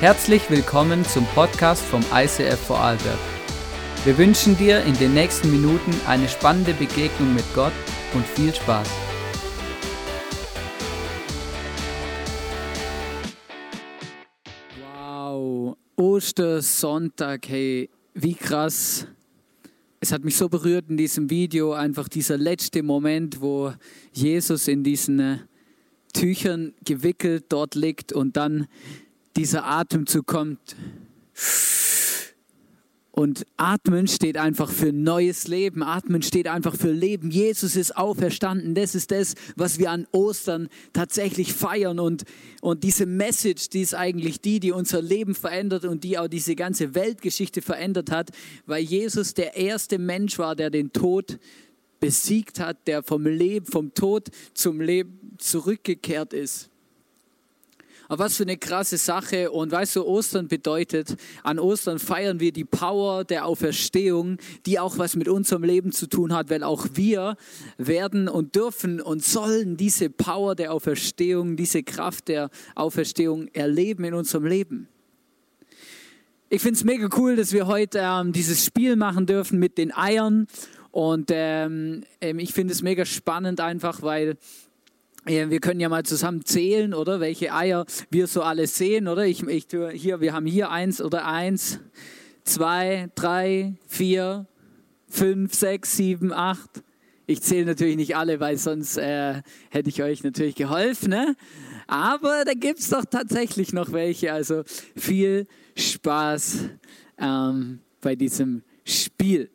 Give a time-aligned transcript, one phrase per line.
[0.00, 3.18] Herzlich willkommen zum Podcast vom ICF Vorarlberg.
[4.06, 7.74] Wir wünschen dir in den nächsten Minuten eine spannende Begegnung mit Gott
[8.14, 8.88] und viel Spaß.
[14.80, 19.06] Wow, Ostersonntag, hey, wie krass.
[20.00, 23.74] Es hat mich so berührt in diesem Video, einfach dieser letzte Moment, wo
[24.14, 25.38] Jesus in diesen äh,
[26.14, 28.66] Tüchern gewickelt dort liegt und dann
[29.36, 30.76] dieser Atemzug kommt.
[33.12, 35.82] Und Atmen steht einfach für neues Leben.
[35.82, 37.30] Atmen steht einfach für Leben.
[37.30, 38.74] Jesus ist auferstanden.
[38.74, 41.98] Das ist das, was wir an Ostern tatsächlich feiern.
[41.98, 42.24] Und,
[42.62, 46.54] und diese Message, die ist eigentlich die, die unser Leben verändert und die auch diese
[46.54, 48.30] ganze Weltgeschichte verändert hat,
[48.64, 51.38] weil Jesus der erste Mensch war, der den Tod
[51.98, 56.69] besiegt hat, der vom Leben, vom Tod zum Leben zurückgekehrt ist.
[58.10, 59.52] Aber was für eine krasse Sache.
[59.52, 64.98] Und weißt du, Ostern bedeutet, an Ostern feiern wir die Power der Auferstehung, die auch
[64.98, 67.36] was mit unserem Leben zu tun hat, weil auch wir
[67.78, 74.14] werden und dürfen und sollen diese Power der Auferstehung, diese Kraft der Auferstehung erleben in
[74.14, 74.88] unserem Leben.
[76.48, 79.94] Ich finde es mega cool, dass wir heute ähm, dieses Spiel machen dürfen mit den
[79.94, 80.48] Eiern.
[80.90, 84.36] Und ähm, ähm ich finde es mega spannend einfach, weil
[85.24, 89.26] wir können ja mal zusammen zählen, oder welche Eier wir so alle sehen, oder?
[89.26, 91.78] Ich, ich hier, wir haben hier eins oder eins,
[92.44, 94.46] zwei, drei, vier,
[95.08, 96.82] fünf, sechs, sieben, acht.
[97.26, 101.10] Ich zähle natürlich nicht alle, weil sonst äh, hätte ich euch natürlich geholfen.
[101.10, 101.36] Ne?
[101.86, 104.32] Aber da gibt es doch tatsächlich noch welche.
[104.32, 104.64] Also
[104.96, 106.70] viel Spaß
[107.18, 109.48] ähm, bei diesem Spiel.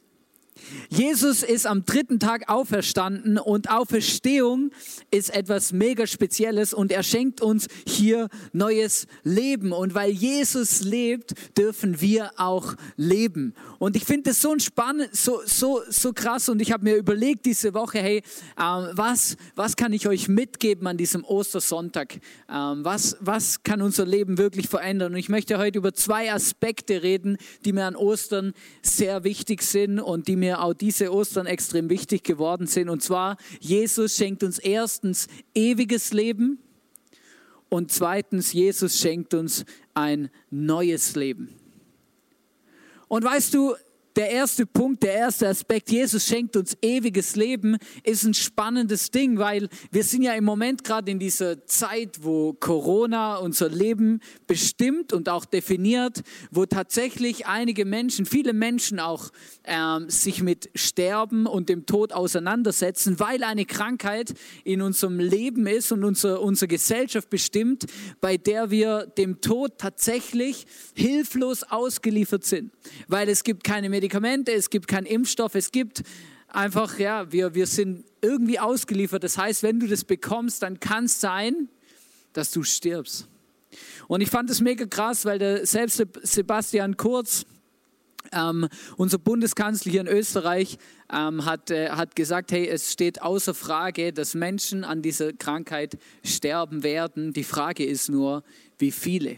[0.90, 4.72] Jesus ist am dritten Tag auferstanden und Auferstehung
[5.12, 9.72] ist etwas mega Spezielles und er schenkt uns hier neues Leben.
[9.72, 13.54] Und weil Jesus lebt, dürfen wir auch leben.
[13.80, 17.46] Und ich finde das so spannend, so, so, so krass und ich habe mir überlegt
[17.46, 18.24] diese Woche, hey,
[18.60, 22.20] ähm, was, was kann ich euch mitgeben an diesem Ostersonntag?
[22.50, 25.14] Ähm, was, was kann unser Leben wirklich verändern?
[25.14, 30.00] Und ich möchte heute über zwei Aspekte reden, die mir an Ostern sehr wichtig sind
[30.00, 32.90] und die mir auch diese Ostern extrem wichtig geworden sind.
[32.90, 36.60] Und zwar, Jesus schenkt uns erstens ewiges Leben
[37.70, 41.50] und zweitens, Jesus schenkt uns ein neues Leben.
[43.08, 43.76] Und weißt du,
[44.16, 49.38] der erste Punkt, der erste Aspekt, Jesus schenkt uns ewiges Leben, ist ein spannendes Ding,
[49.40, 55.12] weil wir sind ja im Moment gerade in dieser Zeit, wo Corona unser Leben bestimmt
[55.12, 59.32] und auch definiert, wo tatsächlich einige Menschen, viele Menschen auch
[59.66, 64.34] ähm, sich mit Sterben und dem Tod auseinandersetzen, weil eine Krankheit
[64.64, 67.86] in unserem Leben ist und unser, unsere Gesellschaft bestimmt,
[68.22, 72.72] bei der wir dem Tod tatsächlich hilflos ausgeliefert sind,
[73.10, 76.04] weil es gibt keine Medikamente Medikamente, es gibt keinen Impfstoff, es gibt
[76.48, 79.24] einfach, ja, wir, wir sind irgendwie ausgeliefert.
[79.24, 81.70] Das heißt, wenn du das bekommst, dann kann es sein,
[82.32, 83.28] dass du stirbst.
[84.08, 87.48] Und ich fand es mega krass, weil der selbst Sebastian Kurz,
[88.32, 90.78] ähm, unser Bundeskanzler hier in Österreich,
[91.12, 95.98] ähm, hat, äh, hat gesagt, hey, es steht außer Frage, dass Menschen an dieser Krankheit
[96.24, 97.34] sterben werden.
[97.34, 98.44] Die Frage ist nur,
[98.78, 99.38] wie viele.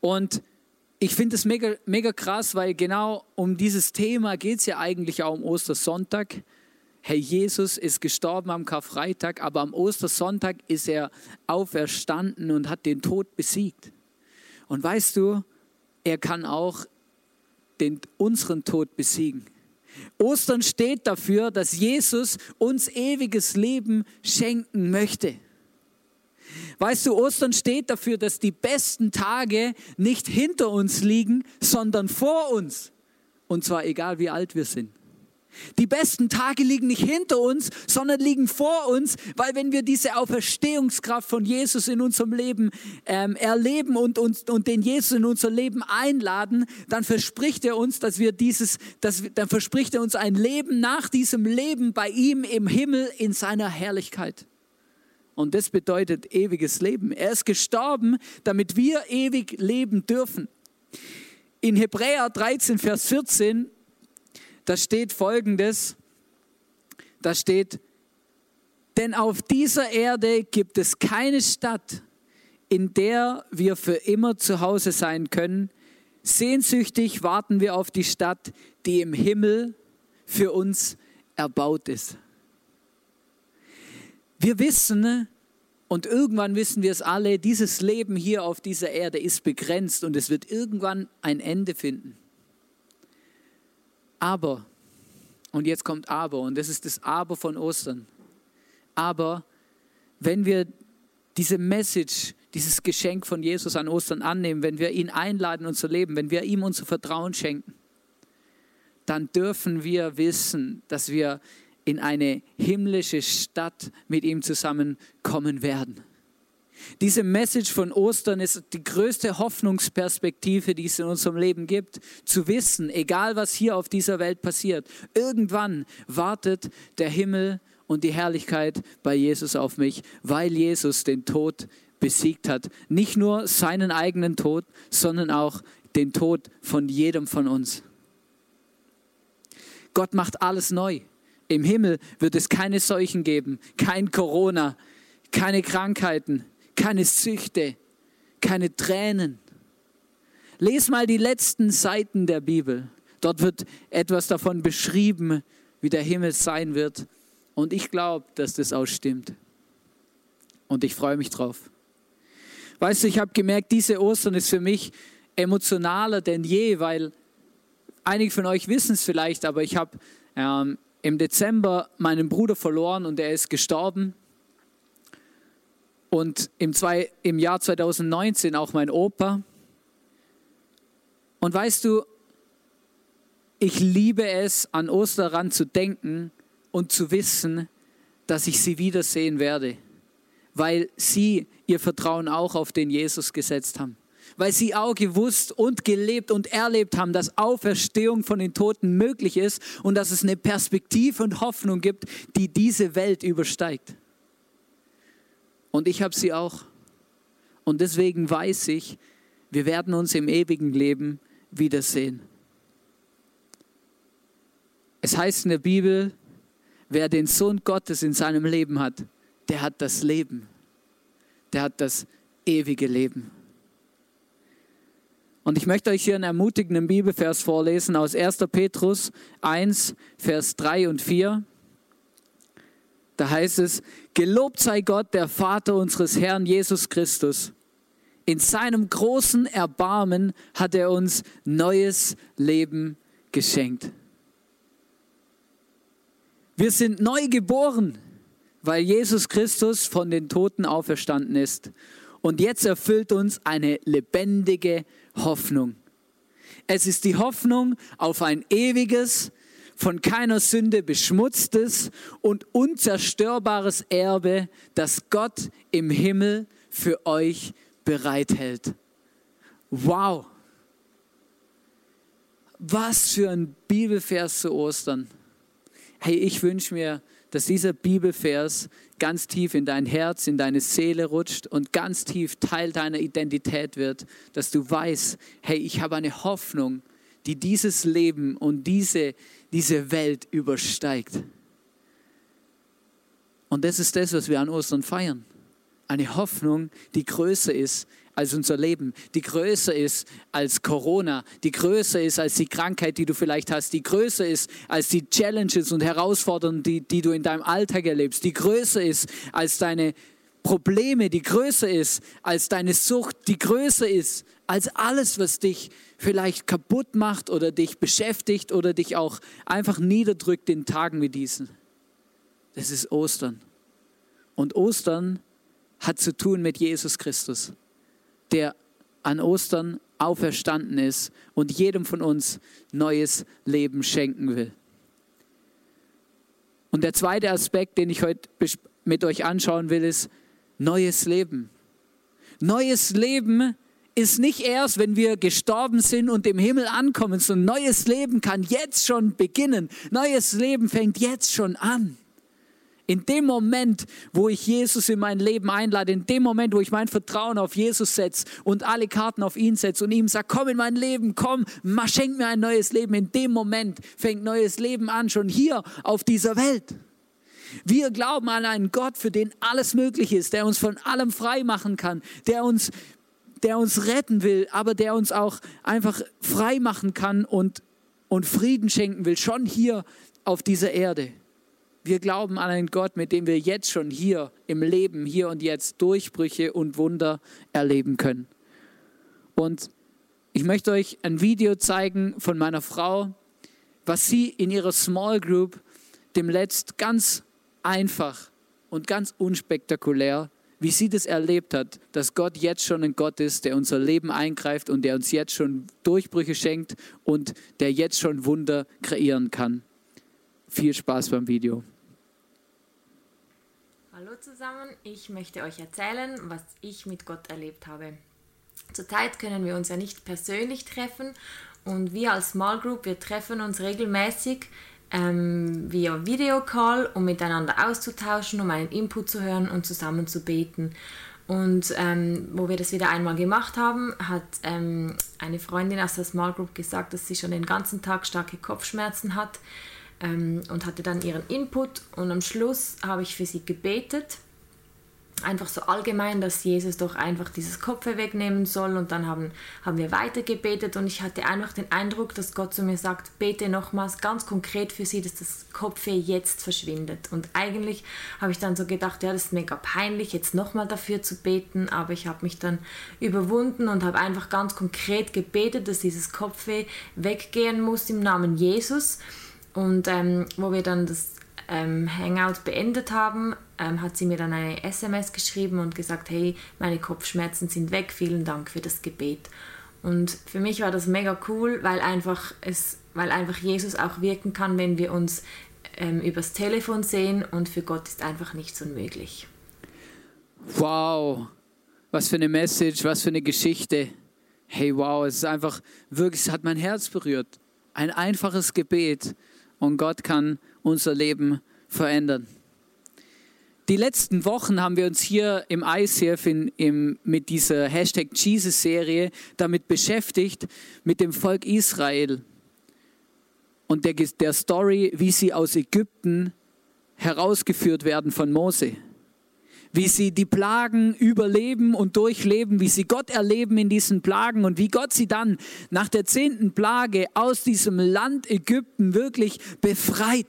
[0.00, 0.42] Und
[1.02, 5.24] ich finde es mega, mega krass, weil genau um dieses Thema geht es ja eigentlich
[5.24, 6.44] auch um Ostersonntag.
[7.00, 11.10] Herr Jesus ist gestorben am Karfreitag, aber am Ostersonntag ist er
[11.48, 13.90] auferstanden und hat den Tod besiegt.
[14.68, 15.42] Und weißt du,
[16.04, 16.86] er kann auch
[17.80, 19.46] den, unseren Tod besiegen.
[20.18, 25.34] Ostern steht dafür, dass Jesus uns ewiges Leben schenken möchte.
[26.78, 32.50] Weißt du, Ostern steht dafür, dass die besten Tage nicht hinter uns liegen, sondern vor
[32.52, 32.92] uns.
[33.46, 34.90] Und zwar egal, wie alt wir sind.
[35.78, 40.16] Die besten Tage liegen nicht hinter uns, sondern liegen vor uns, weil wenn wir diese
[40.16, 42.70] Auferstehungskraft von Jesus in unserem Leben
[43.06, 47.98] ähm, erleben und, und, und den Jesus in unser Leben einladen, dann verspricht er uns,
[47.98, 52.44] dass wir dieses, dass, dann verspricht er uns ein Leben nach diesem Leben bei ihm
[52.44, 54.46] im Himmel in seiner Herrlichkeit.
[55.34, 57.12] Und das bedeutet ewiges Leben.
[57.12, 60.48] Er ist gestorben, damit wir ewig leben dürfen.
[61.60, 63.70] In Hebräer 13, Vers 14,
[64.64, 65.96] da steht folgendes,
[67.20, 67.80] da steht,
[68.96, 72.02] denn auf dieser Erde gibt es keine Stadt,
[72.68, 75.70] in der wir für immer zu Hause sein können.
[76.22, 78.52] Sehnsüchtig warten wir auf die Stadt,
[78.86, 79.74] die im Himmel
[80.26, 80.96] für uns
[81.36, 82.18] erbaut ist.
[84.42, 85.28] Wir wissen
[85.86, 90.16] Und irgendwann wissen wir es alle, dieses Leben hier auf dieser Erde ist begrenzt und
[90.16, 92.16] es wird irgendwann ein Ende finden.
[94.18, 94.66] Aber,
[95.52, 98.06] und jetzt kommt aber, und das ist das Aber von Ostern.
[98.94, 99.44] Aber
[100.18, 100.66] wenn wir
[101.36, 106.16] diese Message, dieses Geschenk von Jesus an Ostern annehmen, wenn wir ihn einladen, unser Leben,
[106.16, 107.74] wenn wir ihm unser Vertrauen schenken,
[109.06, 111.40] dann dürfen wir wissen, dass wir
[111.84, 116.00] in eine himmlische Stadt mit ihm zusammenkommen werden.
[117.00, 122.00] Diese Message von Ostern ist die größte Hoffnungsperspektive, die es in unserem Leben gibt.
[122.24, 128.12] Zu wissen, egal was hier auf dieser Welt passiert, irgendwann wartet der Himmel und die
[128.12, 131.68] Herrlichkeit bei Jesus auf mich, weil Jesus den Tod
[132.00, 132.68] besiegt hat.
[132.88, 135.62] Nicht nur seinen eigenen Tod, sondern auch
[135.94, 137.82] den Tod von jedem von uns.
[139.94, 141.00] Gott macht alles neu.
[141.52, 144.76] Im Himmel wird es keine Seuchen geben, kein Corona,
[145.30, 146.44] keine Krankheiten,
[146.76, 147.76] keine Süchte,
[148.40, 149.38] keine Tränen.
[150.58, 152.88] Lies mal die letzten Seiten der Bibel.
[153.20, 155.42] Dort wird etwas davon beschrieben,
[155.80, 157.06] wie der Himmel sein wird.
[157.54, 159.34] Und ich glaube, dass das auch stimmt.
[160.68, 161.70] Und ich freue mich drauf.
[162.78, 164.92] Weißt du, ich habe gemerkt, diese Ostern ist für mich
[165.36, 167.12] emotionaler denn je, weil
[168.04, 169.98] einige von euch wissen es vielleicht, aber ich habe
[170.36, 174.14] ähm, im Dezember meinen Bruder verloren und er ist gestorben.
[176.10, 179.42] Und im, zwei, im Jahr 2019 auch mein Opa.
[181.40, 182.04] Und weißt du,
[183.58, 186.30] ich liebe es, an Osteran zu denken
[186.70, 187.68] und zu wissen,
[188.26, 189.76] dass ich sie wiedersehen werde,
[190.54, 193.96] weil sie ihr Vertrauen auch auf den Jesus gesetzt haben
[194.36, 199.36] weil sie auch gewusst und gelebt und erlebt haben, dass Auferstehung von den Toten möglich
[199.36, 202.04] ist und dass es eine Perspektive und Hoffnung gibt,
[202.36, 203.94] die diese Welt übersteigt.
[205.70, 206.64] Und ich habe sie auch.
[207.64, 208.98] Und deswegen weiß ich,
[209.50, 211.20] wir werden uns im ewigen Leben
[211.50, 212.20] wiedersehen.
[215.00, 216.12] Es heißt in der Bibel,
[216.88, 219.04] wer den Sohn Gottes in seinem Leben hat,
[219.48, 220.46] der hat das Leben.
[221.52, 222.06] Der hat das
[222.46, 223.30] ewige Leben.
[225.44, 228.38] Und ich möchte euch hier einen ermutigenden Bibelvers vorlesen aus 1.
[228.50, 229.10] Petrus
[229.40, 231.42] 1, Vers 3 und 4.
[233.16, 233.82] Da heißt es,
[234.14, 237.52] Gelobt sei Gott, der Vater unseres Herrn Jesus Christus.
[238.24, 242.96] In seinem großen Erbarmen hat er uns neues Leben
[243.32, 243.90] geschenkt.
[246.56, 247.98] Wir sind neu geboren,
[248.62, 251.72] weil Jesus Christus von den Toten auferstanden ist.
[252.20, 254.84] Und jetzt erfüllt uns eine lebendige
[255.16, 255.76] Hoffnung.
[256.66, 259.32] Es ist die Hoffnung auf ein ewiges,
[259.74, 267.52] von keiner Sünde beschmutztes und unzerstörbares Erbe, das Gott im Himmel für euch
[267.84, 268.74] bereithält.
[269.70, 270.26] Wow!
[272.58, 275.08] Was für ein Bibelvers zu Ostern.
[275.98, 278.68] Hey, ich wünsche mir, dass dieser Bibelvers
[279.02, 283.76] ganz tief in dein Herz, in deine Seele rutscht und ganz tief Teil deiner Identität
[283.76, 286.82] wird, dass du weißt, hey, ich habe eine Hoffnung,
[287.26, 289.16] die dieses Leben und diese,
[289.52, 291.20] diese Welt übersteigt.
[293.48, 295.24] Und das ist das, was wir an Ostern feiern.
[295.88, 302.02] Eine Hoffnung, die größer ist als unser Leben, die größer ist als Corona, die größer
[302.02, 305.82] ist als die Krankheit, die du vielleicht hast, die größer ist als die Challenges und
[305.82, 309.94] Herausforderungen, die, die du in deinem Alltag erlebst, die größer ist als deine
[310.42, 316.46] Probleme, die größer ist als deine Sucht, die größer ist als alles, was dich vielleicht
[316.46, 321.48] kaputt macht oder dich beschäftigt oder dich auch einfach niederdrückt in Tagen wie diesen.
[322.54, 323.40] Das ist Ostern.
[324.34, 325.20] Und Ostern
[325.80, 327.52] hat zu tun mit Jesus Christus
[328.32, 328.54] der
[329.02, 332.40] an Ostern auferstanden ist und jedem von uns
[332.72, 334.52] neues Leben schenken will.
[336.70, 338.28] Und der zweite Aspekt, den ich heute
[338.84, 340.08] mit euch anschauen will, ist
[340.58, 341.50] neues Leben.
[342.40, 343.54] Neues Leben
[343.94, 348.42] ist nicht erst, wenn wir gestorben sind und im Himmel ankommen, sondern neues Leben kann
[348.42, 349.68] jetzt schon beginnen.
[349.90, 351.98] Neues Leben fängt jetzt schon an.
[352.92, 356.70] In dem Moment, wo ich Jesus in mein Leben einlade, in dem Moment, wo ich
[356.70, 360.48] mein Vertrauen auf Jesus setze und alle Karten auf ihn setze und ihm sage, komm
[360.48, 361.46] in mein Leben, komm,
[361.86, 366.04] schenk mir ein neues Leben, in dem Moment fängt neues Leben an, schon hier auf
[366.04, 366.74] dieser Welt.
[367.64, 371.44] Wir glauben an einen Gott, für den alles möglich ist, der uns von allem frei
[371.44, 372.72] machen kann, der uns,
[373.42, 377.62] der uns retten will, aber der uns auch einfach frei machen kann und,
[378.08, 379.86] und Frieden schenken will, schon hier
[380.24, 381.10] auf dieser Erde.
[381.84, 385.42] Wir glauben an einen Gott, mit dem wir jetzt schon hier im Leben, hier und
[385.42, 387.20] jetzt Durchbrüche und Wunder
[387.52, 388.28] erleben können.
[389.34, 389.68] Und
[390.32, 393.12] ich möchte euch ein Video zeigen von meiner Frau,
[393.84, 395.60] was sie in ihrer Small Group
[396.14, 397.24] dem Letzt ganz
[397.64, 398.30] einfach
[398.70, 403.44] und ganz unspektakulär, wie sie das erlebt hat, dass Gott jetzt schon ein Gott ist,
[403.44, 408.24] der unser Leben eingreift und der uns jetzt schon Durchbrüche schenkt und der jetzt schon
[408.24, 409.62] Wunder kreieren kann.
[410.48, 411.64] Viel Spaß beim Video.
[414.04, 417.92] Hallo zusammen, ich möchte euch erzählen, was ich mit Gott erlebt habe.
[418.72, 421.12] Zurzeit können wir uns ja nicht persönlich treffen
[421.64, 424.46] und wir als Small Group, wir treffen uns regelmäßig
[424.90, 430.74] ähm, via Videocall, um miteinander auszutauschen, um einen Input zu hören und zusammen zu beten.
[431.28, 436.04] Und ähm, wo wir das wieder einmal gemacht haben, hat ähm, eine Freundin aus der
[436.04, 439.38] Small Group gesagt, dass sie schon den ganzen Tag starke Kopfschmerzen hat
[440.02, 444.18] ähm, und hatte dann ihren Input und am Schluss habe ich für sie gebetet.
[445.22, 449.30] Einfach so allgemein, dass Jesus doch einfach dieses Kopf wegnehmen soll und dann haben,
[449.64, 453.16] haben wir weiter gebetet und ich hatte einfach den Eindruck, dass Gott zu mir sagt,
[453.20, 457.10] bete nochmals ganz konkret für sie, dass das Kopfweh jetzt verschwindet.
[457.12, 457.84] Und eigentlich
[458.20, 461.68] habe ich dann so gedacht, ja, das ist mega peinlich, jetzt nochmal dafür zu beten,
[461.68, 462.58] aber ich habe mich dann
[462.98, 466.66] überwunden und habe einfach ganz konkret gebetet, dass dieses Kopfweh
[466.96, 468.98] weggehen muss im Namen Jesus.
[469.54, 471.14] Und ähm, wo wir dann das
[471.48, 476.36] ähm, Hangout beendet haben, ähm, hat sie mir dann eine SMS geschrieben und gesagt, hey,
[476.58, 479.28] meine Kopfschmerzen sind weg, vielen Dank für das Gebet.
[479.82, 484.32] Und für mich war das mega cool, weil einfach, es, weil einfach Jesus auch wirken
[484.32, 485.22] kann, wenn wir uns
[485.76, 489.26] ähm, übers Telefon sehen und für Gott ist einfach nichts unmöglich.
[490.56, 491.26] Wow,
[491.90, 493.88] was für eine Message, was für eine Geschichte.
[494.46, 497.40] Hey, wow, es ist einfach wirklich, es hat mein Herz berührt.
[497.74, 499.14] Ein einfaches Gebet
[499.62, 502.26] und Gott kann unser Leben verändern.
[503.68, 509.12] Die letzten Wochen haben wir uns hier im ICF in, im, mit dieser Hashtag Jesus-Serie
[509.36, 510.48] damit beschäftigt,
[510.82, 512.22] mit dem Volk Israel
[513.68, 516.32] und der, der Story, wie sie aus Ägypten
[516.96, 518.72] herausgeführt werden von Mose
[519.72, 524.58] wie sie die Plagen überleben und durchleben, wie sie Gott erleben in diesen Plagen und
[524.58, 525.38] wie Gott sie dann
[525.70, 530.26] nach der zehnten Plage aus diesem Land Ägypten wirklich befreit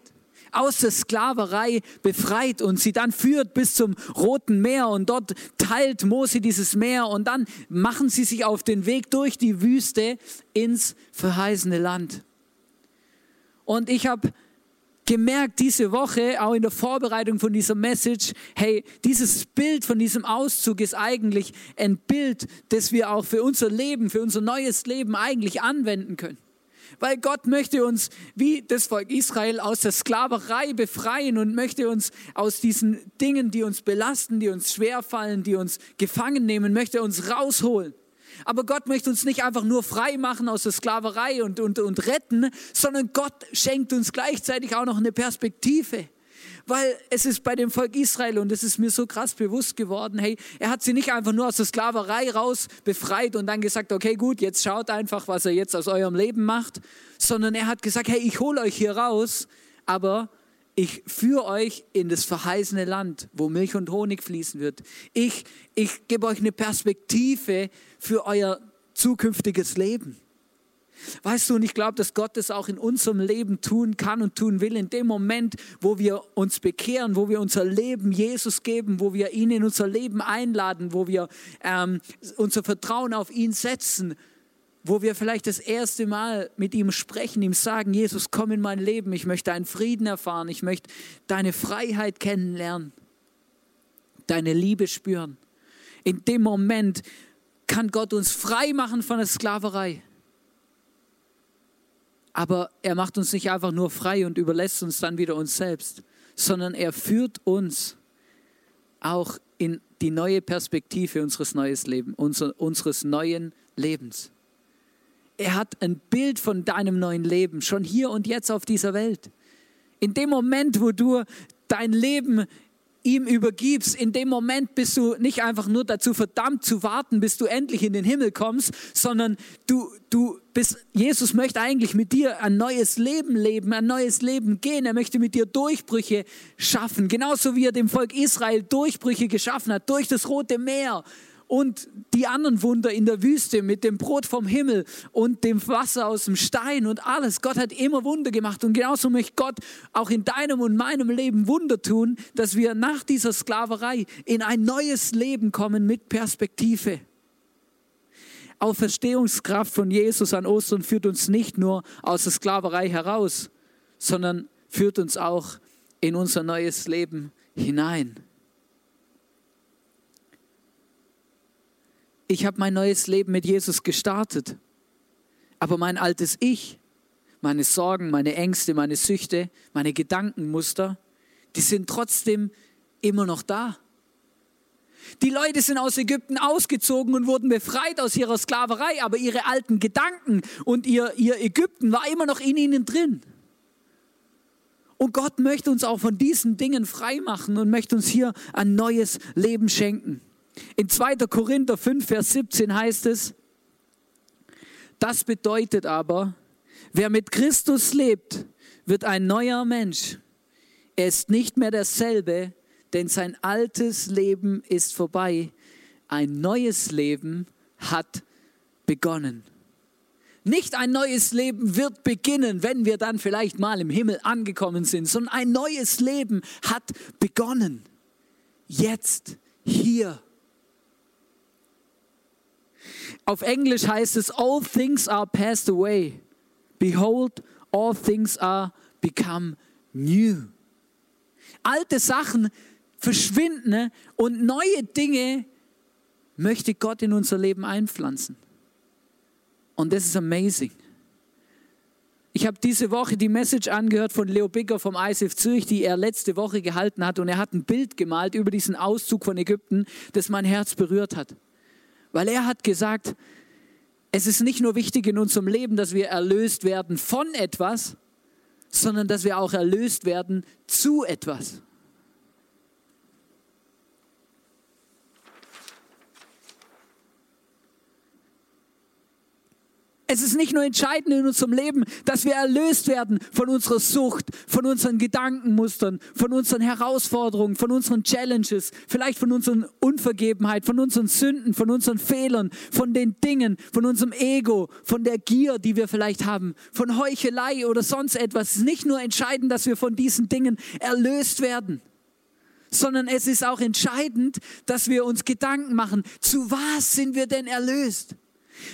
[0.53, 6.05] aus der Sklaverei befreit und sie dann führt bis zum Roten Meer und dort teilt
[6.05, 10.17] Mose dieses Meer und dann machen sie sich auf den Weg durch die Wüste
[10.53, 12.23] ins verheißene Land.
[13.65, 14.31] Und ich habe
[15.05, 20.25] gemerkt diese Woche, auch in der Vorbereitung von dieser Message, hey, dieses Bild von diesem
[20.25, 25.15] Auszug ist eigentlich ein Bild, das wir auch für unser Leben, für unser neues Leben
[25.15, 26.37] eigentlich anwenden können.
[26.99, 32.11] Weil Gott möchte uns, wie das Volk Israel, aus der Sklaverei befreien und möchte uns
[32.33, 37.29] aus diesen Dingen, die uns belasten, die uns schwerfallen, die uns gefangen nehmen, möchte uns
[37.29, 37.93] rausholen.
[38.45, 42.05] Aber Gott möchte uns nicht einfach nur frei machen aus der Sklaverei und, und, und
[42.07, 46.07] retten, sondern Gott schenkt uns gleichzeitig auch noch eine Perspektive.
[46.65, 50.17] Weil es ist bei dem Volk Israel, und es ist mir so krass bewusst geworden,
[50.17, 53.91] hey, er hat sie nicht einfach nur aus der Sklaverei raus befreit und dann gesagt,
[53.91, 56.79] okay, gut, jetzt schaut einfach, was er jetzt aus eurem Leben macht,
[57.17, 59.47] sondern er hat gesagt, hey, ich hole euch hier raus,
[59.85, 60.29] aber
[60.75, 64.81] ich führe euch in das verheißene Land, wo Milch und Honig fließen wird.
[65.13, 68.59] Ich, ich gebe euch eine Perspektive für euer
[68.93, 70.17] zukünftiges Leben.
[71.23, 74.35] Weißt du, und ich glaube, dass Gott das auch in unserem Leben tun kann und
[74.35, 78.99] tun will, in dem Moment, wo wir uns bekehren, wo wir unser Leben Jesus geben,
[78.99, 81.27] wo wir ihn in unser Leben einladen, wo wir
[81.61, 81.99] ähm,
[82.37, 84.15] unser Vertrauen auf ihn setzen,
[84.83, 88.79] wo wir vielleicht das erste Mal mit ihm sprechen, ihm sagen, Jesus, komm in mein
[88.79, 90.89] Leben, ich möchte deinen Frieden erfahren, ich möchte
[91.27, 92.91] deine Freiheit kennenlernen,
[94.27, 95.37] deine Liebe spüren.
[96.03, 97.01] In dem Moment
[97.65, 100.03] kann Gott uns frei machen von der Sklaverei.
[102.33, 106.03] Aber er macht uns nicht einfach nur frei und überlässt uns dann wieder uns selbst,
[106.35, 107.95] sondern er führt uns
[108.99, 114.31] auch in die neue Perspektive unseres, neues Leben, unser, unseres neuen Lebens.
[115.37, 119.31] Er hat ein Bild von deinem neuen Leben, schon hier und jetzt auf dieser Welt.
[119.99, 121.23] In dem Moment, wo du
[121.67, 122.45] dein Leben
[123.03, 127.37] ihm übergibst, in dem Moment bist du nicht einfach nur dazu verdammt zu warten, bis
[127.37, 129.37] du endlich in den Himmel kommst, sondern
[129.67, 134.61] du, du bist, Jesus möchte eigentlich mit dir ein neues Leben leben, ein neues Leben
[134.61, 134.85] gehen.
[134.85, 136.23] Er möchte mit dir Durchbrüche
[136.57, 137.07] schaffen.
[137.07, 141.03] Genauso wie er dem Volk Israel Durchbrüche geschaffen hat, durch das Rote Meer
[141.53, 146.07] und die anderen Wunder in der Wüste mit dem Brot vom Himmel und dem Wasser
[146.07, 147.43] aus dem Stein und alles.
[147.43, 149.59] Gott hat immer Wunder gemacht und genauso möchte Gott
[149.91, 154.63] auch in deinem und meinem Leben Wunder tun, dass wir nach dieser Sklaverei in ein
[154.63, 157.01] neues Leben kommen mit Perspektive.
[158.57, 163.51] Auferstehungskraft von Jesus an Ostern führt uns nicht nur aus der Sklaverei heraus,
[163.99, 165.59] sondern führt uns auch
[166.01, 168.15] in unser neues Leben hinein.
[172.33, 174.57] Ich habe mein neues Leben mit Jesus gestartet,
[175.59, 176.79] aber mein altes Ich,
[177.41, 180.97] meine Sorgen, meine Ängste, meine Süchte, meine Gedankenmuster,
[181.55, 182.49] die sind trotzdem
[183.01, 183.77] immer noch da.
[185.21, 189.79] Die Leute sind aus Ägypten ausgezogen und wurden befreit aus ihrer Sklaverei, aber ihre alten
[189.79, 193.21] Gedanken und ihr, ihr Ägypten war immer noch in ihnen drin.
[194.97, 198.73] Und Gott möchte uns auch von diesen Dingen frei machen und möchte uns hier ein
[198.73, 200.19] neues Leben schenken.
[200.75, 201.15] In 2.
[201.27, 203.33] Korinther 5, Vers 17 heißt es,
[204.99, 206.33] das bedeutet aber,
[206.93, 208.45] wer mit Christus lebt,
[208.85, 210.19] wird ein neuer Mensch.
[210.95, 212.53] Er ist nicht mehr derselbe,
[212.93, 215.51] denn sein altes Leben ist vorbei.
[216.07, 217.47] Ein neues Leben
[217.79, 218.23] hat
[218.85, 219.43] begonnen.
[220.43, 225.07] Nicht ein neues Leben wird beginnen, wenn wir dann vielleicht mal im Himmel angekommen sind,
[225.07, 226.83] sondern ein neues Leben hat
[227.19, 227.83] begonnen.
[228.67, 230.21] Jetzt, hier.
[233.25, 236.19] Auf Englisch heißt es, all things are passed away.
[236.79, 239.55] Behold, all things are become
[239.93, 240.47] new.
[241.63, 242.49] Alte Sachen
[242.97, 245.45] verschwinden und neue Dinge
[246.35, 248.35] möchte Gott in unser Leben einpflanzen.
[249.75, 250.71] Und das ist amazing.
[252.35, 255.95] Ich habe diese Woche die Message angehört von Leo Bigger vom ISF Zürich, die er
[255.97, 257.19] letzte Woche gehalten hat.
[257.19, 261.15] Und er hat ein Bild gemalt über diesen Auszug von Ägypten, das mein Herz berührt
[261.15, 261.35] hat.
[262.13, 263.15] Weil er hat gesagt,
[264.13, 267.97] es ist nicht nur wichtig in unserem Leben, dass wir erlöst werden von etwas,
[268.69, 271.61] sondern dass wir auch erlöst werden zu etwas.
[280.13, 284.27] Es ist nicht nur entscheidend in unserem Leben, dass wir erlöst werden von unserer Sucht,
[284.45, 291.07] von unseren Gedankenmustern, von unseren Herausforderungen, von unseren Challenges, vielleicht von unseren Unvergebenheit, von unseren
[291.07, 295.87] Sünden, von unseren Fehlern, von den Dingen, von unserem Ego, von der Gier, die wir
[295.87, 298.51] vielleicht haben, von Heuchelei oder sonst etwas.
[298.51, 301.81] Es ist nicht nur entscheidend, dass wir von diesen Dingen erlöst werden
[302.69, 307.45] sondern es ist auch entscheidend, dass wir uns Gedanken machen, zu was sind wir denn
[307.45, 308.15] erlöst?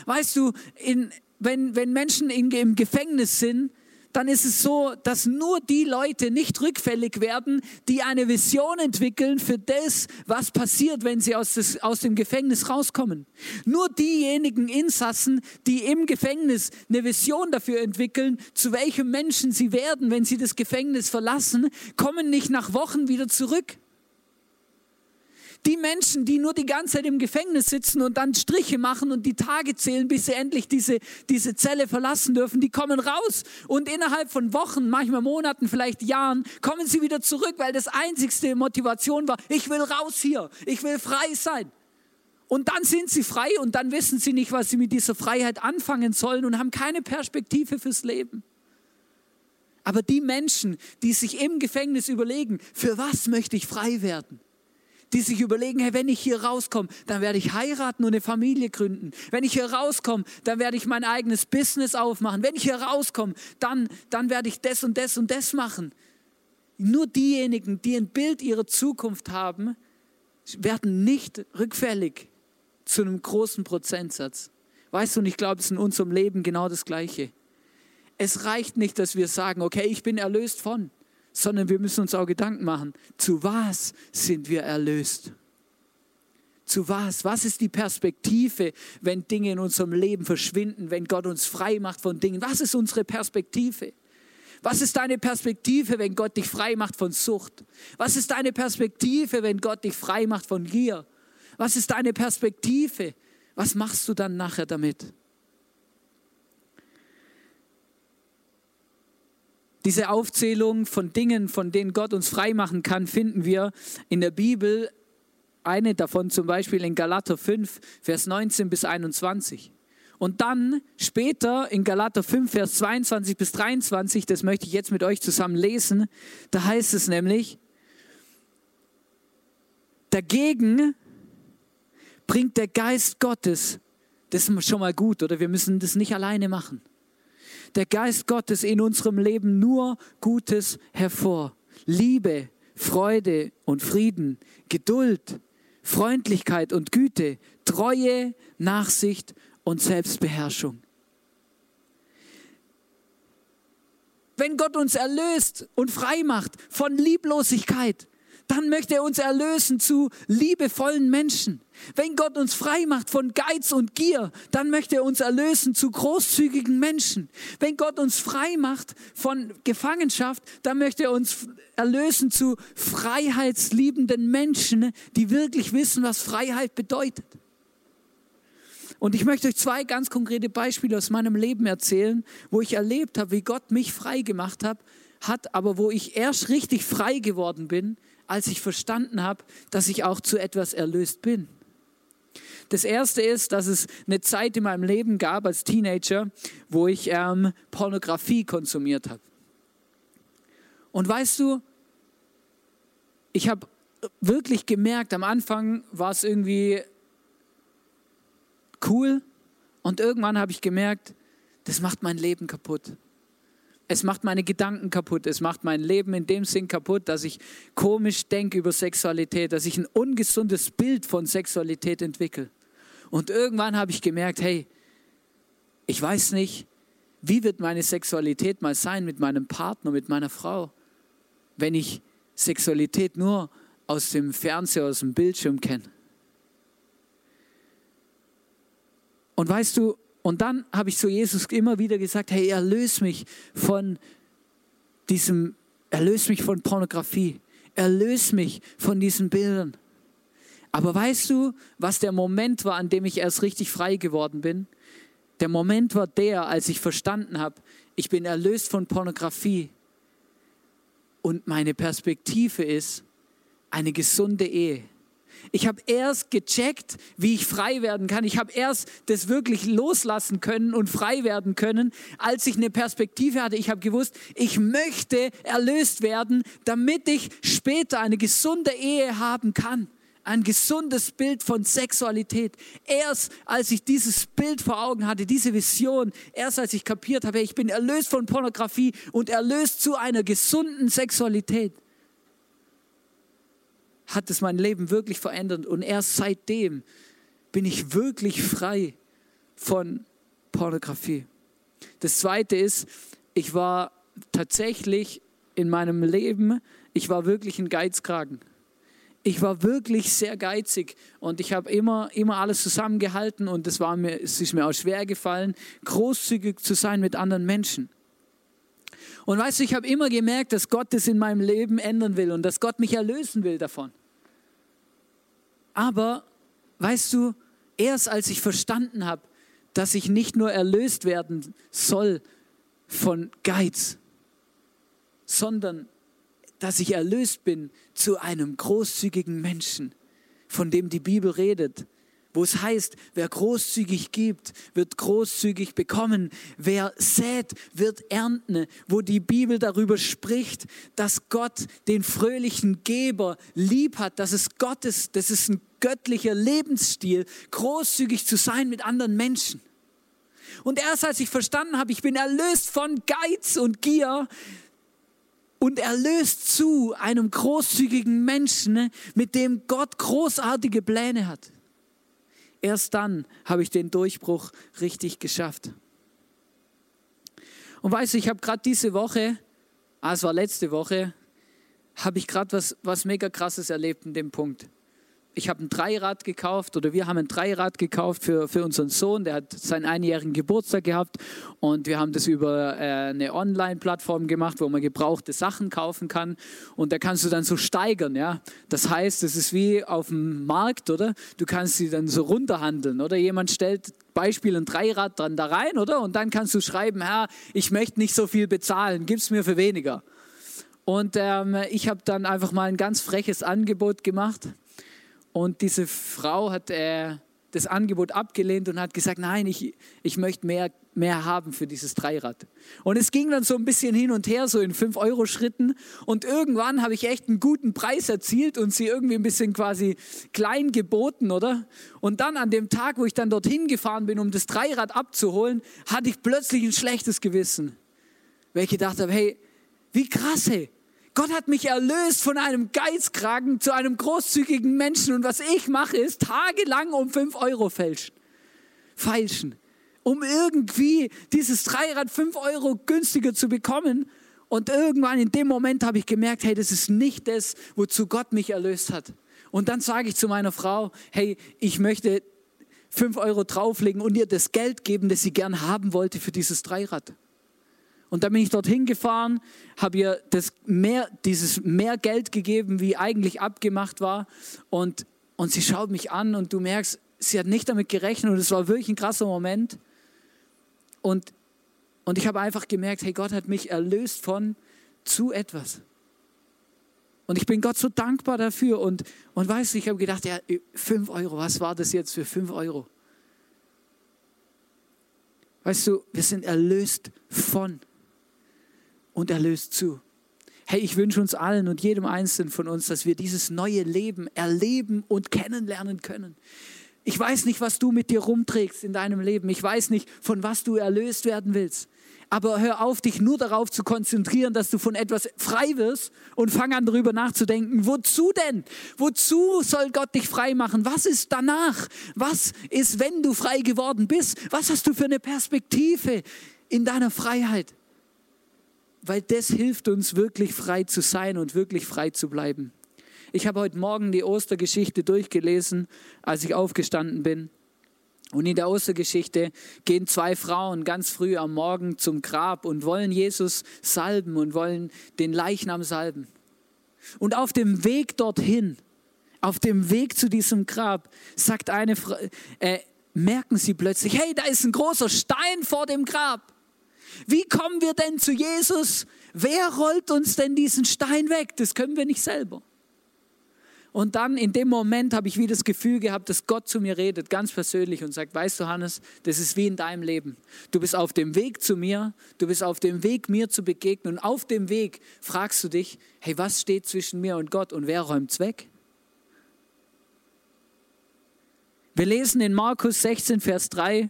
[0.05, 3.71] Weißt du, in, wenn, wenn Menschen in, im Gefängnis sind,
[4.13, 9.39] dann ist es so, dass nur die Leute nicht rückfällig werden, die eine Vision entwickeln
[9.39, 13.27] für das, was passiert, wenn sie aus, des, aus dem Gefängnis rauskommen.
[13.65, 20.09] Nur diejenigen Insassen, die im Gefängnis eine Vision dafür entwickeln, zu welchem Menschen sie werden,
[20.09, 23.77] wenn sie das Gefängnis verlassen, kommen nicht nach Wochen wieder zurück.
[25.65, 29.25] Die Menschen, die nur die ganze Zeit im Gefängnis sitzen und dann Striche machen und
[29.25, 33.89] die Tage zählen, bis sie endlich diese, diese Zelle verlassen dürfen, die kommen raus und
[33.89, 39.27] innerhalb von Wochen, manchmal Monaten, vielleicht Jahren, kommen sie wieder zurück, weil das einzigste Motivation
[39.27, 41.69] war, ich will raus hier, ich will frei sein.
[42.47, 45.61] Und dann sind sie frei und dann wissen sie nicht, was sie mit dieser Freiheit
[45.61, 48.43] anfangen sollen und haben keine Perspektive fürs Leben.
[49.83, 54.39] Aber die Menschen, die sich im Gefängnis überlegen, für was möchte ich frei werden?
[55.13, 58.69] Die sich überlegen, hey, wenn ich hier rauskomme, dann werde ich heiraten und eine Familie
[58.69, 59.11] gründen.
[59.31, 62.43] Wenn ich hier rauskomme, dann werde ich mein eigenes Business aufmachen.
[62.43, 65.93] Wenn ich hier rauskomme, dann, dann werde ich das und das und das machen.
[66.77, 69.75] Nur diejenigen, die ein Bild ihrer Zukunft haben,
[70.57, 72.29] werden nicht rückfällig
[72.85, 74.51] zu einem großen Prozentsatz.
[74.91, 77.31] Weißt du, und ich glaube, es ist in unserem Leben genau das Gleiche.
[78.17, 80.91] Es reicht nicht, dass wir sagen, okay, ich bin erlöst von
[81.31, 85.33] sondern wir müssen uns auch Gedanken machen, zu was sind wir erlöst?
[86.65, 87.25] Zu was?
[87.25, 92.01] Was ist die Perspektive, wenn Dinge in unserem Leben verschwinden, wenn Gott uns frei macht
[92.01, 92.41] von Dingen?
[92.41, 93.93] Was ist unsere Perspektive?
[94.61, 97.63] Was ist deine Perspektive, wenn Gott dich frei macht von Sucht?
[97.97, 101.05] Was ist deine Perspektive, wenn Gott dich frei macht von Gier?
[101.57, 103.15] Was ist deine Perspektive?
[103.55, 105.13] Was machst du dann nachher damit?
[109.89, 113.71] Diese Aufzählung von Dingen, von denen Gott uns frei machen kann, finden wir
[114.07, 114.91] in der Bibel.
[115.63, 119.71] Eine davon zum Beispiel in Galater 5, Vers 19 bis 21.
[120.19, 125.01] Und dann später in Galater 5, Vers 22 bis 23, das möchte ich jetzt mit
[125.01, 126.05] euch zusammen lesen,
[126.51, 127.57] da heißt es nämlich,
[130.11, 130.93] dagegen
[132.27, 133.79] bringt der Geist Gottes,
[134.29, 136.79] das ist schon mal gut, oder wir müssen das nicht alleine machen.
[137.75, 141.55] Der Geist Gottes in unserem Leben nur Gutes hervor.
[141.85, 144.37] Liebe, Freude und Frieden,
[144.69, 145.39] Geduld,
[145.81, 150.81] Freundlichkeit und Güte, Treue, Nachsicht und Selbstbeherrschung.
[154.37, 158.08] Wenn Gott uns erlöst und frei macht von Lieblosigkeit,
[158.49, 161.61] dann möchte er uns erlösen zu liebevollen Menschen.
[161.95, 165.91] Wenn Gott uns frei macht von Geiz und Gier, dann möchte er uns erlösen zu
[165.91, 167.29] großzügigen Menschen.
[167.59, 174.93] Wenn Gott uns frei macht von Gefangenschaft, dann möchte er uns erlösen zu freiheitsliebenden Menschen,
[175.15, 177.25] die wirklich wissen, was Freiheit bedeutet.
[178.97, 183.19] Und ich möchte euch zwei ganz konkrete Beispiele aus meinem Leben erzählen, wo ich erlebt
[183.19, 184.79] habe, wie Gott mich frei gemacht hat,
[185.21, 190.03] hat, aber wo ich erst richtig frei geworden bin, als ich verstanden habe, dass ich
[190.03, 191.47] auch zu etwas erlöst bin.
[192.69, 196.29] Das erste ist, dass es eine Zeit in meinem Leben gab als Teenager,
[196.69, 199.21] wo ich ähm, Pornografie konsumiert habe.
[200.91, 201.61] Und weißt du,
[203.33, 203.67] ich habe
[204.21, 206.81] wirklich gemerkt, am Anfang war es irgendwie
[208.87, 209.21] cool
[209.81, 211.13] und irgendwann habe ich gemerkt,
[211.65, 212.93] das macht mein Leben kaputt.
[213.91, 215.25] Es macht meine Gedanken kaputt.
[215.25, 217.39] Es macht mein Leben in dem Sinn kaputt, dass ich
[217.73, 222.51] komisch denke über Sexualität, dass ich ein ungesundes Bild von Sexualität entwickle.
[223.09, 224.67] Und irgendwann habe ich gemerkt, hey,
[225.87, 226.67] ich weiß nicht,
[227.23, 230.71] wie wird meine Sexualität mal sein mit meinem Partner, mit meiner Frau,
[231.57, 232.03] wenn ich
[232.35, 233.49] Sexualität nur
[233.87, 235.85] aus dem Fernseher, aus dem Bildschirm kenne.
[239.33, 239.97] Und weißt du,
[240.29, 243.97] und dann habe ich zu Jesus immer wieder gesagt, hey, erlöse mich von
[245.09, 245.55] diesem,
[245.89, 247.39] erlöse mich von Pornografie,
[247.73, 249.75] erlöse mich von diesen Bildern.
[250.71, 254.67] Aber weißt du, was der Moment war, an dem ich erst richtig frei geworden bin?
[255.39, 257.55] Der Moment war der, als ich verstanden habe,
[257.95, 259.69] ich bin erlöst von Pornografie
[261.23, 263.03] und meine Perspektive ist
[263.71, 264.83] eine gesunde Ehe.
[265.51, 268.23] Ich habe erst gecheckt, wie ich frei werden kann.
[268.23, 273.41] Ich habe erst das wirklich loslassen können und frei werden können, als ich eine Perspektive
[273.41, 273.55] hatte.
[273.55, 279.87] Ich habe gewusst, ich möchte erlöst werden, damit ich später eine gesunde Ehe haben kann.
[280.23, 282.55] Ein gesundes Bild von Sexualität.
[282.85, 287.39] Erst als ich dieses Bild vor Augen hatte, diese Vision, erst als ich kapiert habe,
[287.39, 291.73] ich bin erlöst von Pornografie und erlöst zu einer gesunden Sexualität
[294.09, 295.65] hat es mein Leben wirklich verändert.
[295.65, 296.83] Und erst seitdem
[297.51, 298.95] bin ich wirklich frei
[299.55, 300.05] von
[300.51, 301.25] Pornografie.
[301.99, 302.87] Das Zweite ist,
[303.33, 303.91] ich war
[304.31, 305.21] tatsächlich
[305.55, 306.59] in meinem Leben,
[306.93, 308.39] ich war wirklich ein Geizkragen.
[309.23, 313.97] Ich war wirklich sehr geizig und ich habe immer, immer alles zusammengehalten und es, war
[313.97, 317.89] mir, es ist mir auch schwer gefallen, großzügig zu sein mit anderen Menschen.
[319.25, 322.31] Und weißt du, ich habe immer gemerkt, dass Gott das in meinem Leben ändern will
[322.31, 323.91] und dass Gott mich erlösen will davon.
[325.79, 326.25] Aber
[326.79, 327.33] weißt du,
[327.77, 329.21] erst als ich verstanden habe,
[329.73, 332.21] dass ich nicht nur erlöst werden soll
[332.85, 333.97] von Geiz,
[335.25, 335.87] sondern
[336.59, 339.95] dass ich erlöst bin zu einem großzügigen Menschen,
[340.49, 341.85] von dem die Bibel redet,
[342.33, 349.19] wo es heißt, wer großzügig gibt, wird großzügig bekommen, wer sät, wird ernten, wo die
[349.19, 350.65] Bibel darüber spricht,
[350.95, 357.25] dass Gott den fröhlichen Geber lieb hat, dass es Gottes, das ist ein göttlicher Lebensstil,
[357.51, 359.61] großzügig zu sein mit anderen Menschen.
[360.63, 364.27] Und erst als ich verstanden habe, ich bin erlöst von Geiz und Gier
[365.59, 371.51] und erlöst zu einem großzügigen Menschen, mit dem Gott großartige Pläne hat.
[372.61, 375.71] Erst dann habe ich den Durchbruch richtig geschafft.
[377.81, 379.37] Und weißt du, ich habe gerade diese Woche,
[380.01, 381.13] ah, es war letzte Woche,
[381.95, 384.69] habe ich gerade was, was mega krasses erlebt in dem Punkt
[385.35, 389.23] ich habe ein Dreirad gekauft oder wir haben ein Dreirad gekauft für, für unseren Sohn,
[389.23, 391.17] der hat seinen einjährigen Geburtstag gehabt
[391.59, 396.35] und wir haben das über äh, eine Online-Plattform gemacht, wo man gebrauchte Sachen kaufen kann
[396.75, 398.41] und da kannst du dann so steigern, ja.
[398.69, 401.13] Das heißt, es ist wie auf dem Markt, oder?
[401.37, 405.77] Du kannst sie dann so runterhandeln oder jemand stellt Beispiel ein Dreirad dann da rein,
[405.77, 406.01] oder?
[406.01, 409.43] Und dann kannst du schreiben, Herr, ich möchte nicht so viel bezahlen, gib es mir
[409.43, 410.03] für weniger.
[410.83, 414.49] Und ähm, ich habe dann einfach mal ein ganz freches Angebot gemacht
[415.33, 417.17] und diese Frau hat äh,
[417.51, 421.93] das Angebot abgelehnt und hat gesagt, nein, ich, ich möchte mehr, mehr haben für dieses
[421.93, 422.47] Dreirad.
[422.83, 425.75] Und es ging dann so ein bisschen hin und her, so in 5-Euro-Schritten.
[426.05, 429.95] Und irgendwann habe ich echt einen guten Preis erzielt und sie irgendwie ein bisschen quasi
[430.33, 431.67] klein geboten, oder?
[432.01, 435.61] Und dann an dem Tag, wo ich dann dorthin gefahren bin, um das Dreirad abzuholen,
[435.87, 437.75] hatte ich plötzlich ein schlechtes Gewissen.
[438.53, 439.39] Weil ich gedacht habe, hey,
[439.91, 440.69] wie krass, hey.
[441.19, 445.13] Gott hat mich erlöst von einem Geizkragen zu einem großzügigen Menschen.
[445.13, 448.15] Und was ich mache, ist tagelang um 5 Euro fälschen.
[448.95, 449.55] Feilschen.
[450.03, 454.09] Um irgendwie dieses Dreirad 5 Euro günstiger zu bekommen.
[454.47, 458.31] Und irgendwann in dem Moment habe ich gemerkt, hey, das ist nicht das, wozu Gott
[458.31, 459.11] mich erlöst hat.
[459.51, 462.23] Und dann sage ich zu meiner Frau, hey, ich möchte
[462.91, 466.61] 5 Euro drauflegen und ihr das Geld geben, das sie gern haben wollte für dieses
[466.61, 467.11] Dreirad.
[468.09, 469.39] Und dann bin ich dorthin gefahren,
[469.77, 474.27] habe ihr das mehr, dieses mehr Geld gegeben, wie eigentlich abgemacht war.
[474.69, 478.39] Und, und sie schaut mich an und du merkst, sie hat nicht damit gerechnet und
[478.39, 479.77] es war wirklich ein krasser Moment.
[481.01, 481.33] Und,
[482.03, 484.55] und ich habe einfach gemerkt, hey, Gott hat mich erlöst von
[485.03, 485.81] zu etwas.
[487.27, 488.79] Und ich bin Gott so dankbar dafür.
[488.79, 489.03] Und,
[489.35, 490.39] und weißt du, ich habe gedacht, ja,
[490.73, 492.87] fünf Euro, was war das jetzt für fünf Euro?
[495.63, 497.79] Weißt du, wir sind erlöst von
[499.19, 499.99] und er löst zu.
[500.65, 504.27] Hey, ich wünsche uns allen und jedem Einzelnen von uns, dass wir dieses neue Leben
[504.35, 506.35] erleben und kennenlernen können.
[507.03, 509.49] Ich weiß nicht, was du mit dir rumträgst in deinem Leben.
[509.49, 511.89] Ich weiß nicht, von was du erlöst werden willst.
[512.29, 516.51] Aber hör auf, dich nur darauf zu konzentrieren, dass du von etwas frei wirst und
[516.51, 517.87] fang an, darüber nachzudenken.
[517.87, 518.63] Wozu denn?
[518.97, 520.85] Wozu soll Gott dich frei machen?
[520.85, 521.87] Was ist danach?
[522.13, 524.37] Was ist, wenn du frei geworden bist?
[524.51, 526.21] Was hast du für eine Perspektive
[526.69, 527.73] in deiner Freiheit?
[529.01, 532.73] Weil das hilft uns wirklich frei zu sein und wirklich frei zu bleiben.
[533.31, 535.87] Ich habe heute Morgen die Ostergeschichte durchgelesen,
[536.21, 537.49] als ich aufgestanden bin.
[538.31, 539.51] Und in der Ostergeschichte
[539.85, 544.91] gehen zwei Frauen ganz früh am Morgen zum Grab und wollen Jesus salben und wollen
[545.17, 546.27] den Leichnam salben.
[547.17, 548.77] Und auf dem Weg dorthin,
[549.41, 552.15] auf dem Weg zu diesem Grab, sagt eine Frau,
[552.59, 552.79] äh,
[553.13, 556.53] merken sie plötzlich, hey, da ist ein großer Stein vor dem Grab.
[557.27, 559.05] Wie kommen wir denn zu Jesus?
[559.33, 561.55] Wer rollt uns denn diesen Stein weg?
[561.57, 562.61] Das können wir nicht selber.
[563.91, 566.97] Und dann in dem Moment habe ich wieder das Gefühl gehabt, dass Gott zu mir
[566.97, 570.37] redet, ganz persönlich und sagt, weißt du Hannes, das ist wie in deinem Leben.
[570.69, 574.13] Du bist auf dem Weg zu mir, du bist auf dem Weg, mir zu begegnen
[574.13, 577.87] und auf dem Weg fragst du dich, hey, was steht zwischen mir und Gott und
[577.87, 578.69] wer räumt es weg?
[581.95, 584.09] Wir lesen in Markus 16, Vers 3,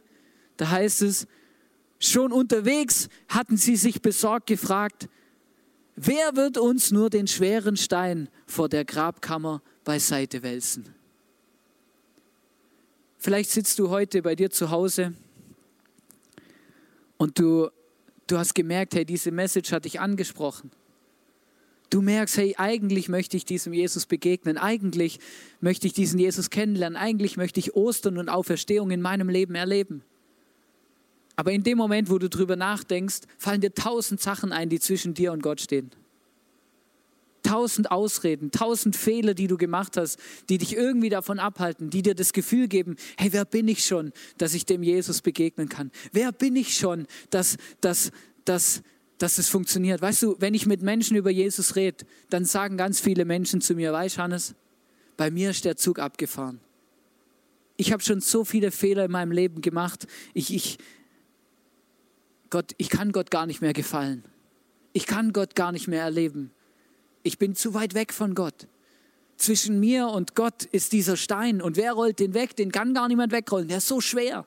[0.57, 1.25] da heißt es,
[1.99, 5.09] Schon unterwegs hatten sie sich besorgt gefragt,
[5.95, 10.95] wer wird uns nur den schweren Stein vor der Grabkammer beiseite wälzen?
[13.17, 15.13] Vielleicht sitzt du heute bei dir zu Hause
[17.17, 17.69] und du,
[18.27, 20.71] du hast gemerkt, hey, diese Message hat dich angesprochen.
[21.89, 25.19] Du merkst, hey, eigentlich möchte ich diesem Jesus begegnen, eigentlich
[25.59, 30.03] möchte ich diesen Jesus kennenlernen, eigentlich möchte ich Ostern und Auferstehung in meinem Leben erleben.
[31.39, 35.13] Aber in dem Moment, wo du drüber nachdenkst, fallen dir tausend Sachen ein, die zwischen
[35.13, 35.89] dir und Gott stehen.
[37.43, 42.13] Tausend Ausreden, tausend Fehler, die du gemacht hast, die dich irgendwie davon abhalten, die dir
[42.13, 45.91] das Gefühl geben, hey, wer bin ich schon, dass ich dem Jesus begegnen kann?
[46.11, 48.11] Wer bin ich schon, dass, dass,
[48.43, 48.81] dass,
[49.17, 50.01] dass es funktioniert?
[50.01, 53.75] Weißt du, wenn ich mit Menschen über Jesus rede, dann sagen ganz viele Menschen zu
[53.75, 54.55] mir, weißt du, Hannes,
[55.15, 56.59] bei mir ist der Zug abgefahren.
[57.77, 60.05] Ich habe schon so viele Fehler in meinem Leben gemacht.
[60.33, 60.77] Ich, ich,
[62.49, 64.23] Gott, ich kann Gott gar nicht mehr gefallen.
[64.93, 66.51] Ich kann Gott gar nicht mehr erleben.
[67.23, 68.67] Ich bin zu weit weg von Gott.
[69.37, 72.55] Zwischen mir und Gott ist dieser Stein und wer rollt den weg?
[72.55, 73.67] Den kann gar niemand wegrollen.
[73.67, 74.45] Der ist so schwer.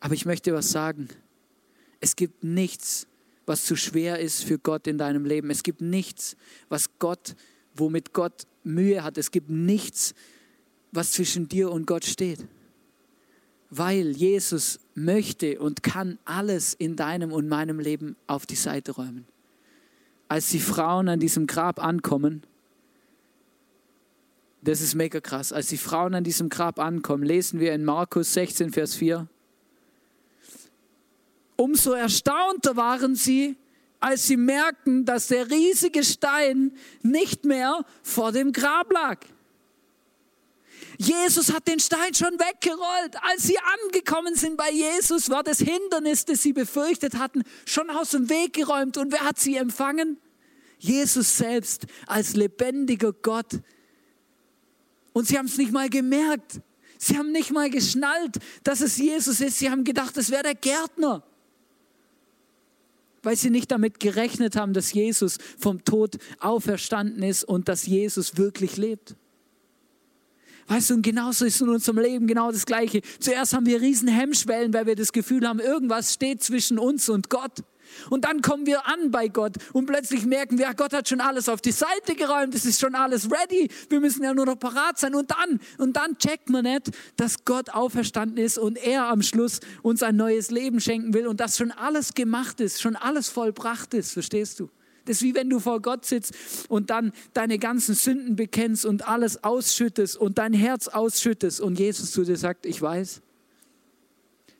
[0.00, 1.08] Aber ich möchte was sagen.
[2.00, 3.06] Es gibt nichts,
[3.46, 5.50] was zu schwer ist für Gott in deinem Leben.
[5.50, 6.36] Es gibt nichts,
[6.68, 7.36] was Gott,
[7.74, 9.18] womit Gott Mühe hat.
[9.18, 10.14] Es gibt nichts,
[10.90, 12.46] was zwischen dir und Gott steht
[13.74, 19.26] weil Jesus möchte und kann alles in deinem und meinem Leben auf die Seite räumen.
[20.28, 22.42] Als die Frauen an diesem Grab ankommen,
[24.60, 28.34] das ist mega krass, als die Frauen an diesem Grab ankommen, lesen wir in Markus
[28.34, 29.26] 16, Vers 4,
[31.56, 33.56] umso erstaunter waren sie,
[34.00, 39.20] als sie merkten, dass der riesige Stein nicht mehr vor dem Grab lag.
[41.02, 43.16] Jesus hat den Stein schon weggerollt.
[43.22, 48.10] Als sie angekommen sind bei Jesus, war das Hindernis, das sie befürchtet hatten, schon aus
[48.10, 48.96] dem Weg geräumt.
[48.96, 50.18] Und wer hat sie empfangen?
[50.78, 53.60] Jesus selbst als lebendiger Gott,
[55.12, 56.60] Und sie haben es nicht mal gemerkt.
[56.98, 59.58] Sie haben nicht mal geschnallt, dass es Jesus ist.
[59.58, 61.22] Sie haben gedacht, es wäre der Gärtner.
[63.22, 68.36] Weil sie nicht damit gerechnet haben, dass Jesus vom Tod auferstanden ist und dass Jesus
[68.36, 69.16] wirklich lebt.
[70.68, 73.02] Weißt du, und genauso ist in unserem Leben genau das Gleiche.
[73.20, 77.30] Zuerst haben wir riesen Hemmschwellen, weil wir das Gefühl haben, irgendwas steht zwischen uns und
[77.30, 77.62] Gott.
[78.10, 81.48] Und dann kommen wir an bei Gott und plötzlich merken wir, Gott hat schon alles
[81.48, 84.98] auf die Seite geräumt, es ist schon alles ready, wir müssen ja nur noch parat
[84.98, 85.14] sein.
[85.14, 89.60] Und dann, und dann checkt man nicht, dass Gott auferstanden ist und er am Schluss
[89.82, 93.94] uns ein neues Leben schenken will und dass schon alles gemacht ist, schon alles vollbracht
[93.94, 94.70] ist, verstehst du?
[95.04, 96.34] Das ist wie wenn du vor Gott sitzt
[96.68, 102.12] und dann deine ganzen Sünden bekennst und alles ausschüttest und dein Herz ausschüttest und Jesus
[102.12, 103.20] zu dir sagt, ich weiß,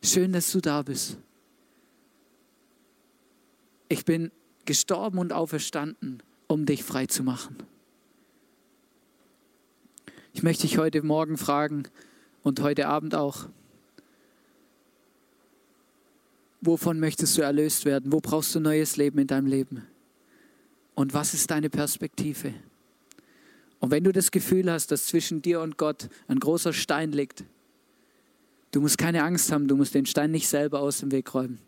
[0.02, 1.18] schön, dass du da bist.
[3.88, 4.30] Ich bin
[4.64, 7.56] gestorben und auferstanden, um dich frei zu machen.
[10.32, 11.84] Ich möchte dich heute Morgen fragen
[12.42, 13.48] und heute Abend auch,
[16.62, 18.12] wovon möchtest du erlöst werden?
[18.12, 19.86] Wo brauchst du neues Leben in deinem Leben?
[20.94, 22.54] Und was ist deine Perspektive?
[23.80, 27.44] Und wenn du das Gefühl hast, dass zwischen dir und Gott ein großer Stein liegt,
[28.70, 31.58] du musst keine Angst haben, du musst den Stein nicht selber aus dem Weg räumen,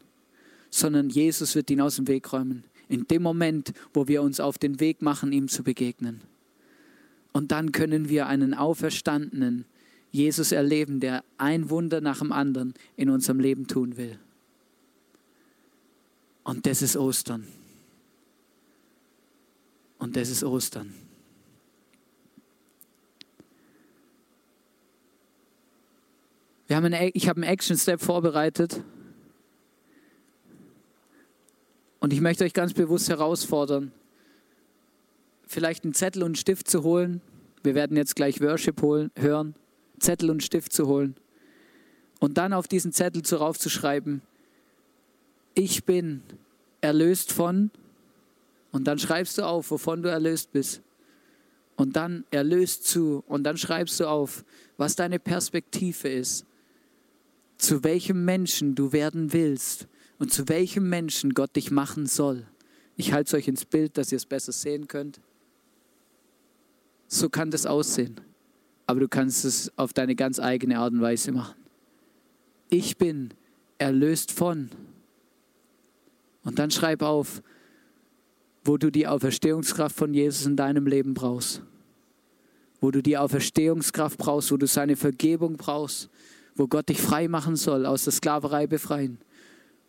[0.71, 2.65] sondern Jesus wird ihn aus dem Weg räumen.
[2.89, 6.21] In dem Moment, wo wir uns auf den Weg machen, ihm zu begegnen.
[7.33, 9.65] Und dann können wir einen auferstandenen
[10.13, 14.17] Jesus erleben, der ein Wunder nach dem anderen in unserem Leben tun will.
[16.45, 17.49] Und das ist Ostern.
[20.05, 20.93] Und das ist Ostern.
[26.67, 28.83] Wir haben eine, ich habe einen Action-Step vorbereitet.
[32.01, 33.93] Und ich möchte euch ganz bewusst herausfordern,
[35.47, 37.23] vielleicht einen Zettel und einen Stift zu holen.
[37.63, 39.55] Wir werden jetzt gleich Worship holen, hören.
[40.01, 41.17] Zettel und Stift zu holen.
[42.21, 44.21] Und dann auf diesen Zettel zu raufzuschreiben,
[45.55, 46.23] ich bin
[46.83, 47.71] erlöst von
[48.75, 50.83] und dann schreibst du auf, wovon du erlöst bist.
[51.77, 53.23] Und dann erlöst zu.
[53.29, 54.45] Und dann schreibst du auf,
[54.77, 56.45] was deine Perspektive ist.
[57.57, 59.87] Zu welchem Menschen du werden willst.
[60.19, 62.49] Und zu welchem Menschen Gott dich machen soll.
[62.97, 65.21] Ich halte es euch ins Bild, dass ihr es besser sehen könnt.
[67.07, 68.21] So kann das aussehen.
[68.87, 71.55] Aber du kannst es auf deine ganz eigene Art und Weise machen.
[72.71, 73.35] Ich bin
[73.79, 74.69] erlöst von.
[76.43, 77.41] Und dann schreib auf,
[78.65, 81.63] wo du die Auferstehungskraft von Jesus in deinem Leben brauchst.
[82.81, 86.09] Wo du die Auferstehungskraft brauchst, wo du seine Vergebung brauchst,
[86.57, 89.19] wo Gott dich frei machen soll, aus der Sklaverei befreien.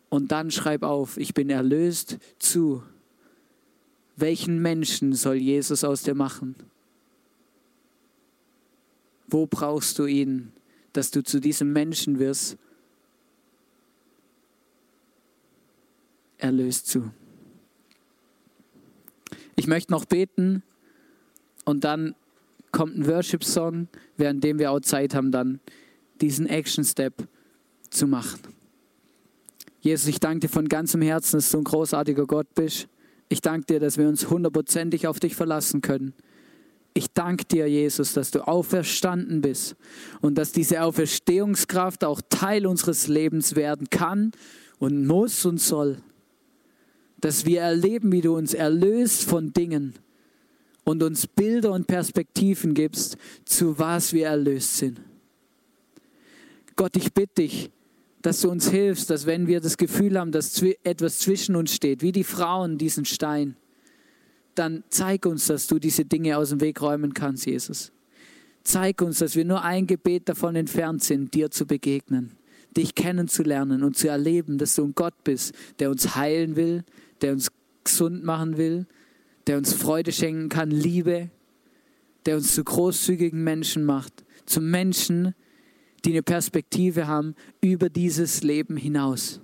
[0.08, 2.82] Und dann schreib auf, ich bin erlöst zu.
[4.16, 6.54] Welchen Menschen soll Jesus aus dir machen?
[9.28, 10.52] Wo brauchst du ihn,
[10.92, 12.56] dass du zu diesem Menschen wirst?
[16.38, 17.10] Erlöst zu.
[19.66, 20.62] Ich möchte noch beten
[21.64, 22.14] und dann
[22.70, 25.58] kommt ein Worship-Song, währenddem wir auch Zeit haben, dann
[26.20, 27.26] diesen Action-Step
[27.90, 28.42] zu machen.
[29.80, 32.86] Jesus, ich danke dir von ganzem Herzen, dass du ein großartiger Gott bist.
[33.28, 36.14] Ich danke dir, dass wir uns hundertprozentig auf dich verlassen können.
[36.94, 39.74] Ich danke dir, Jesus, dass du auferstanden bist
[40.20, 44.30] und dass diese Auferstehungskraft auch Teil unseres Lebens werden kann
[44.78, 45.96] und muss und soll
[47.20, 49.94] dass wir erleben, wie du uns erlöst von Dingen
[50.84, 55.00] und uns Bilder und Perspektiven gibst, zu was wir erlöst sind.
[56.76, 57.70] Gott, ich bitte dich,
[58.22, 62.02] dass du uns hilfst, dass wenn wir das Gefühl haben, dass etwas zwischen uns steht,
[62.02, 63.56] wie die Frauen diesen Stein,
[64.54, 67.92] dann zeig uns, dass du diese Dinge aus dem Weg räumen kannst, Jesus.
[68.62, 72.32] Zeig uns, dass wir nur ein Gebet davon entfernt sind, dir zu begegnen,
[72.76, 76.84] dich kennenzulernen und zu erleben, dass du ein Gott bist, der uns heilen will,
[77.22, 77.50] der uns
[77.84, 78.86] gesund machen will,
[79.46, 81.30] der uns Freude schenken kann, Liebe,
[82.26, 85.34] der uns zu großzügigen Menschen macht, zu Menschen,
[86.04, 89.40] die eine Perspektive haben über dieses Leben hinaus.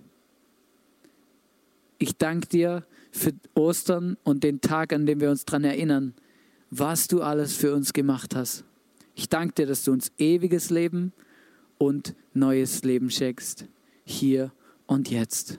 [1.98, 6.14] Ich danke dir für Ostern und den Tag, an dem wir uns daran erinnern,
[6.70, 8.64] was du alles für uns gemacht hast.
[9.14, 11.12] Ich danke dir, dass du uns ewiges Leben
[11.78, 13.66] und neues Leben schenkst,
[14.04, 14.52] hier
[14.87, 15.58] und jetzt.